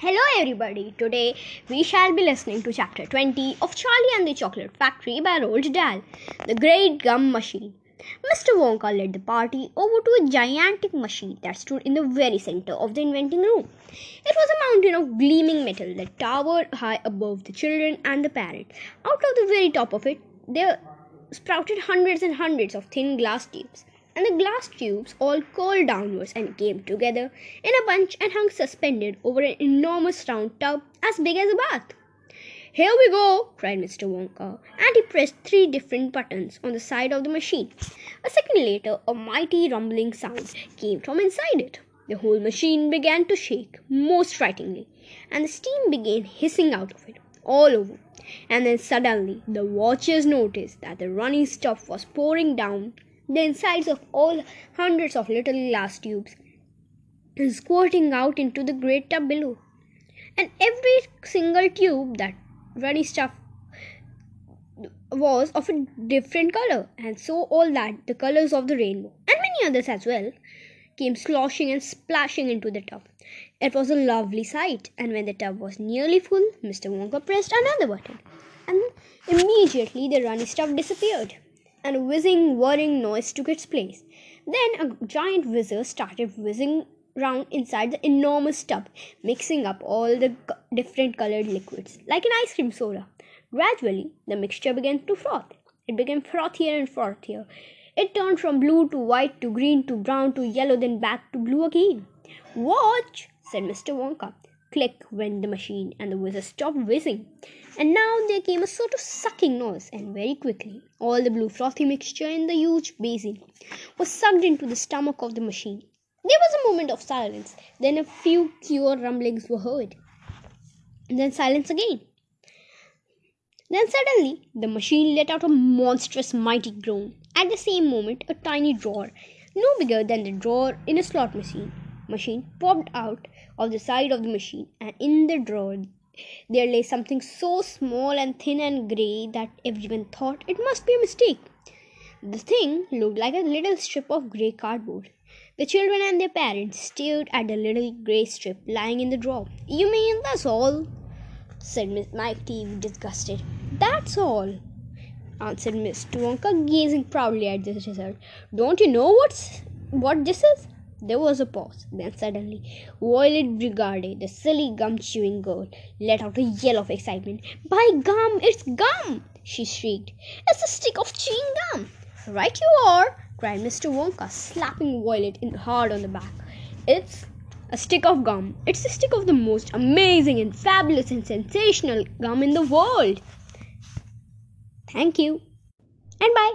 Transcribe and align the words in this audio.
Hello, 0.00 0.24
everybody. 0.38 0.94
Today 0.96 1.34
we 1.68 1.82
shall 1.82 2.12
be 2.14 2.22
listening 2.22 2.62
to 2.62 2.72
chapter 2.72 3.04
20 3.04 3.56
of 3.60 3.74
Charlie 3.74 4.12
and 4.16 4.28
the 4.28 4.32
Chocolate 4.32 4.76
Factory 4.76 5.18
by 5.20 5.40
Roald 5.40 5.72
Dahl, 5.72 6.02
The 6.46 6.54
Great 6.54 7.02
Gum 7.02 7.32
Machine. 7.32 7.74
Mr. 8.32 8.54
Wonka 8.54 8.96
led 8.96 9.12
the 9.12 9.18
party 9.18 9.72
over 9.76 10.00
to 10.04 10.20
a 10.20 10.28
gigantic 10.28 10.94
machine 10.94 11.36
that 11.42 11.56
stood 11.56 11.82
in 11.82 11.94
the 11.94 12.04
very 12.04 12.38
center 12.38 12.74
of 12.74 12.94
the 12.94 13.02
inventing 13.02 13.40
room. 13.40 13.68
It 14.24 14.36
was 14.36 14.50
a 14.52 14.62
mountain 14.66 14.94
of 14.94 15.18
gleaming 15.18 15.64
metal 15.64 15.92
that 15.94 16.16
towered 16.20 16.72
high 16.74 17.00
above 17.04 17.42
the 17.42 17.52
children 17.52 17.98
and 18.04 18.24
the 18.24 18.30
parrot. 18.30 18.70
Out 19.04 19.24
of 19.30 19.34
the 19.34 19.46
very 19.48 19.72
top 19.72 19.92
of 19.92 20.06
it, 20.06 20.20
there 20.46 20.78
sprouted 21.32 21.80
hundreds 21.80 22.22
and 22.22 22.36
hundreds 22.36 22.76
of 22.76 22.84
thin 22.84 23.16
glass 23.16 23.46
tubes 23.46 23.84
and 24.18 24.26
the 24.26 24.42
glass 24.42 24.66
tubes 24.66 25.14
all 25.20 25.40
curled 25.54 25.86
downwards 25.86 26.32
and 26.34 26.56
came 26.58 26.82
together 26.82 27.30
in 27.62 27.72
a 27.72 27.86
bunch 27.86 28.16
and 28.20 28.32
hung 28.32 28.50
suspended 28.50 29.16
over 29.22 29.40
an 29.40 29.54
enormous 29.60 30.28
round 30.28 30.50
tub 30.58 30.82
as 31.04 31.18
big 31.18 31.36
as 31.36 31.52
a 31.52 31.56
bath. 31.56 31.92
Here 32.72 32.90
we 32.98 33.10
go, 33.10 33.50
cried 33.56 33.78
Mr. 33.78 34.08
Wonka, 34.08 34.58
and 34.76 34.96
he 34.96 35.02
pressed 35.02 35.36
three 35.44 35.68
different 35.68 36.12
buttons 36.12 36.58
on 36.64 36.72
the 36.72 36.80
side 36.80 37.12
of 37.12 37.22
the 37.22 37.30
machine. 37.30 37.70
A 38.24 38.30
second 38.30 38.56
later, 38.56 38.98
a 39.06 39.14
mighty 39.14 39.68
rumbling 39.68 40.12
sound 40.12 40.52
came 40.76 41.00
from 41.00 41.20
inside 41.20 41.60
it. 41.60 41.78
The 42.08 42.18
whole 42.18 42.40
machine 42.40 42.90
began 42.90 43.24
to 43.26 43.36
shake 43.36 43.78
most 43.88 44.34
frighteningly, 44.34 44.88
and 45.30 45.44
the 45.44 45.48
steam 45.48 45.90
began 45.90 46.24
hissing 46.24 46.74
out 46.74 46.92
of 46.92 47.08
it 47.08 47.18
all 47.44 47.66
over. 47.66 48.00
And 48.50 48.66
then 48.66 48.78
suddenly 48.78 49.42
the 49.46 49.64
watchers 49.64 50.26
noticed 50.26 50.80
that 50.80 50.98
the 50.98 51.08
running 51.08 51.46
stuff 51.46 51.88
was 51.88 52.04
pouring 52.04 52.56
down 52.56 52.94
the 53.28 53.44
insides 53.44 53.88
of 53.88 54.00
all 54.12 54.42
hundreds 54.76 55.14
of 55.14 55.28
little 55.28 55.68
glass 55.70 55.98
tubes 55.98 56.36
squirting 57.50 58.12
out 58.12 58.38
into 58.38 58.64
the 58.64 58.72
great 58.72 59.08
tub 59.10 59.28
below. 59.28 59.58
And 60.36 60.50
every 60.60 60.98
single 61.24 61.68
tube 61.68 62.16
that 62.18 62.34
runny 62.74 63.04
stuff 63.04 63.32
was 65.10 65.50
of 65.52 65.68
a 65.68 65.86
different 66.06 66.52
color, 66.52 66.88
and 66.98 67.18
so 67.18 67.42
all 67.42 67.72
that 67.72 68.06
the 68.06 68.14
colors 68.14 68.52
of 68.52 68.66
the 68.66 68.76
rainbow, 68.76 69.12
and 69.26 69.36
many 69.40 69.68
others 69.68 69.88
as 69.88 70.06
well, 70.06 70.32
came 70.96 71.16
sloshing 71.16 71.70
and 71.70 71.82
splashing 71.82 72.50
into 72.50 72.70
the 72.70 72.80
tub. 72.82 73.02
It 73.60 73.74
was 73.74 73.90
a 73.90 73.94
lovely 73.94 74.44
sight, 74.44 74.90
and 74.98 75.12
when 75.12 75.26
the 75.26 75.32
tub 75.32 75.58
was 75.60 75.78
nearly 75.78 76.18
full, 76.18 76.44
Mr. 76.62 76.90
Wonka 76.90 77.24
pressed 77.24 77.52
another 77.52 77.94
button, 77.94 78.18
and 78.66 78.82
immediately 79.28 80.08
the 80.08 80.24
runny 80.24 80.46
stuff 80.46 80.74
disappeared 80.74 81.34
and 81.84 81.96
a 81.96 82.00
whizzing, 82.00 82.58
whirring 82.58 83.00
noise 83.00 83.32
took 83.32 83.48
its 83.48 83.66
place. 83.66 84.04
Then 84.46 84.80
a 84.80 85.04
giant 85.06 85.46
whizzer 85.46 85.84
started 85.84 86.36
whizzing 86.36 86.86
round 87.16 87.46
inside 87.50 87.90
the 87.90 88.06
enormous 88.06 88.62
tub, 88.62 88.88
mixing 89.22 89.66
up 89.66 89.82
all 89.82 90.16
the 90.18 90.34
different 90.74 91.16
colored 91.16 91.46
liquids, 91.46 91.98
like 92.06 92.24
an 92.24 92.32
ice 92.42 92.54
cream 92.54 92.72
soda. 92.72 93.06
Gradually, 93.50 94.10
the 94.26 94.36
mixture 94.36 94.72
began 94.72 95.04
to 95.06 95.16
froth. 95.16 95.52
It 95.86 95.96
became 95.96 96.22
frothier 96.22 96.78
and 96.78 96.88
frothier. 96.88 97.46
It 97.96 98.14
turned 98.14 98.38
from 98.38 98.60
blue 98.60 98.88
to 98.90 98.98
white 98.98 99.40
to 99.40 99.50
green 99.50 99.86
to 99.86 99.96
brown 99.96 100.32
to 100.34 100.46
yellow, 100.46 100.76
then 100.76 101.00
back 101.00 101.32
to 101.32 101.38
blue 101.38 101.64
again. 101.64 102.06
Watch, 102.54 103.28
said 103.42 103.62
Mr. 103.64 103.94
Wonka. 103.94 104.34
Click 104.70 105.02
went 105.10 105.42
the 105.42 105.48
machine, 105.48 105.94
and 105.98 106.12
the 106.12 106.16
whizzer 106.16 106.42
stopped 106.42 106.76
whizzing. 106.76 107.26
And 107.78 107.94
now 107.94 108.16
there 108.28 108.40
came 108.40 108.62
a 108.62 108.66
sort 108.66 108.92
of 108.92 109.00
sucking 109.00 109.58
noise, 109.58 109.88
and 109.92 110.12
very 110.14 110.34
quickly 110.34 110.82
all 110.98 111.22
the 111.22 111.30
blue 111.30 111.48
frothy 111.48 111.84
mixture 111.84 112.28
in 112.28 112.46
the 112.46 112.54
huge 112.54 112.98
basin 112.98 113.38
was 113.96 114.08
sucked 114.08 114.44
into 114.44 114.66
the 114.66 114.76
stomach 114.76 115.22
of 115.22 115.34
the 115.34 115.40
machine. 115.40 115.82
There 116.24 116.38
was 116.40 116.54
a 116.54 116.68
moment 116.68 116.90
of 116.90 117.00
silence, 117.00 117.56
then 117.80 117.96
a 117.96 118.04
few 118.04 118.52
queer 118.66 118.96
rumblings 118.96 119.48
were 119.48 119.60
heard, 119.60 119.94
then 121.08 121.32
silence 121.32 121.70
again. 121.70 122.00
Then 123.70 123.88
suddenly 123.88 124.48
the 124.54 124.68
machine 124.68 125.14
let 125.14 125.30
out 125.30 125.44
a 125.44 125.48
monstrous 125.48 126.34
mighty 126.34 126.72
groan. 126.72 127.14
At 127.36 127.50
the 127.50 127.56
same 127.56 127.88
moment 127.88 128.24
a 128.28 128.34
tiny 128.34 128.74
drawer, 128.74 129.10
no 129.54 129.68
bigger 129.78 130.04
than 130.04 130.24
the 130.24 130.32
drawer 130.32 130.76
in 130.86 130.98
a 130.98 131.02
slot 131.02 131.34
machine, 131.34 131.72
machine 132.08 132.50
popped 132.58 132.90
out 132.94 133.28
of 133.58 133.70
the 133.70 133.78
side 133.78 134.12
of 134.12 134.22
the 134.22 134.32
machine, 134.32 134.68
and 134.80 134.94
in 134.98 135.26
the 135.26 135.38
drawer 135.38 135.76
there 136.50 136.66
lay 136.66 136.82
something 136.82 137.20
so 137.20 137.62
small 137.62 138.10
and 138.10 138.38
thin 138.38 138.60
and 138.60 138.88
grey 138.88 139.28
that 139.32 139.50
everyone 139.64 140.04
thought 140.06 140.42
it 140.48 140.58
must 140.58 140.86
be 140.86 140.94
a 140.94 141.00
mistake. 141.00 141.38
The 142.22 142.38
thing 142.38 142.86
looked 142.90 143.18
like 143.18 143.34
a 143.34 143.46
little 143.46 143.76
strip 143.76 144.10
of 144.10 144.30
grey 144.30 144.50
cardboard. 144.50 145.10
The 145.58 145.66
children 145.66 146.00
and 146.02 146.20
their 146.20 146.28
parents 146.28 146.80
stared 146.80 147.28
at 147.32 147.48
the 147.48 147.56
little 147.56 147.92
grey 147.92 148.24
strip 148.24 148.56
lying 148.66 149.00
in 149.00 149.10
the 149.10 149.16
drawer. 149.16 149.46
You 149.68 149.90
mean 149.90 150.20
that's 150.24 150.46
all? 150.46 150.86
said 151.58 151.88
Miss 151.90 152.06
Teavee, 152.06 152.80
disgusted. 152.80 153.42
That's 153.78 154.16
all, 154.16 154.58
answered 155.40 155.74
Mr. 155.74 156.20
Wonka, 156.20 156.66
gazing 156.66 157.04
proudly 157.04 157.48
at 157.48 157.64
the 157.64 157.74
result. 157.74 158.16
Don't 158.54 158.80
you 158.80 158.88
know 158.88 159.10
what's 159.10 159.62
what 159.90 160.24
this 160.24 160.42
is? 160.42 160.66
There 161.00 161.18
was 161.18 161.38
a 161.38 161.46
pause. 161.46 161.86
Then 161.92 162.16
suddenly, 162.16 162.62
Violet 163.00 163.58
Beauregarde, 163.58 164.16
the 164.18 164.26
silly 164.26 164.74
gum 164.74 164.98
chewing 164.98 165.42
girl, 165.42 165.68
let 166.00 166.22
out 166.22 166.38
a 166.38 166.42
yell 166.42 166.78
of 166.78 166.90
excitement. 166.90 167.42
By 167.68 167.88
gum, 168.02 168.40
it's 168.42 168.64
gum! 168.64 169.24
she 169.44 169.64
shrieked. 169.64 170.10
It's 170.48 170.62
a 170.62 170.66
stick 170.66 170.98
of 170.98 171.12
chewing 171.12 171.54
gum. 171.72 171.88
Right 172.26 172.58
you 172.60 172.88
are, 172.88 173.16
cried 173.36 173.60
Mr. 173.60 173.90
Wonka, 173.90 174.28
slapping 174.28 175.04
Violet 175.04 175.38
hard 175.54 175.92
on 175.92 176.02
the 176.02 176.08
back. 176.08 176.32
It's 176.88 177.26
a 177.70 177.76
stick 177.76 178.04
of 178.04 178.24
gum. 178.24 178.56
It's 178.66 178.84
a 178.84 178.88
stick 178.88 179.12
of 179.14 179.26
the 179.26 179.32
most 179.32 179.70
amazing 179.74 180.40
and 180.40 180.54
fabulous 180.56 181.12
and 181.12 181.24
sensational 181.24 182.04
gum 182.20 182.42
in 182.42 182.54
the 182.54 182.62
world. 182.62 183.20
Thank 184.90 185.18
you. 185.18 185.40
And 186.20 186.34
bye. 186.34 186.54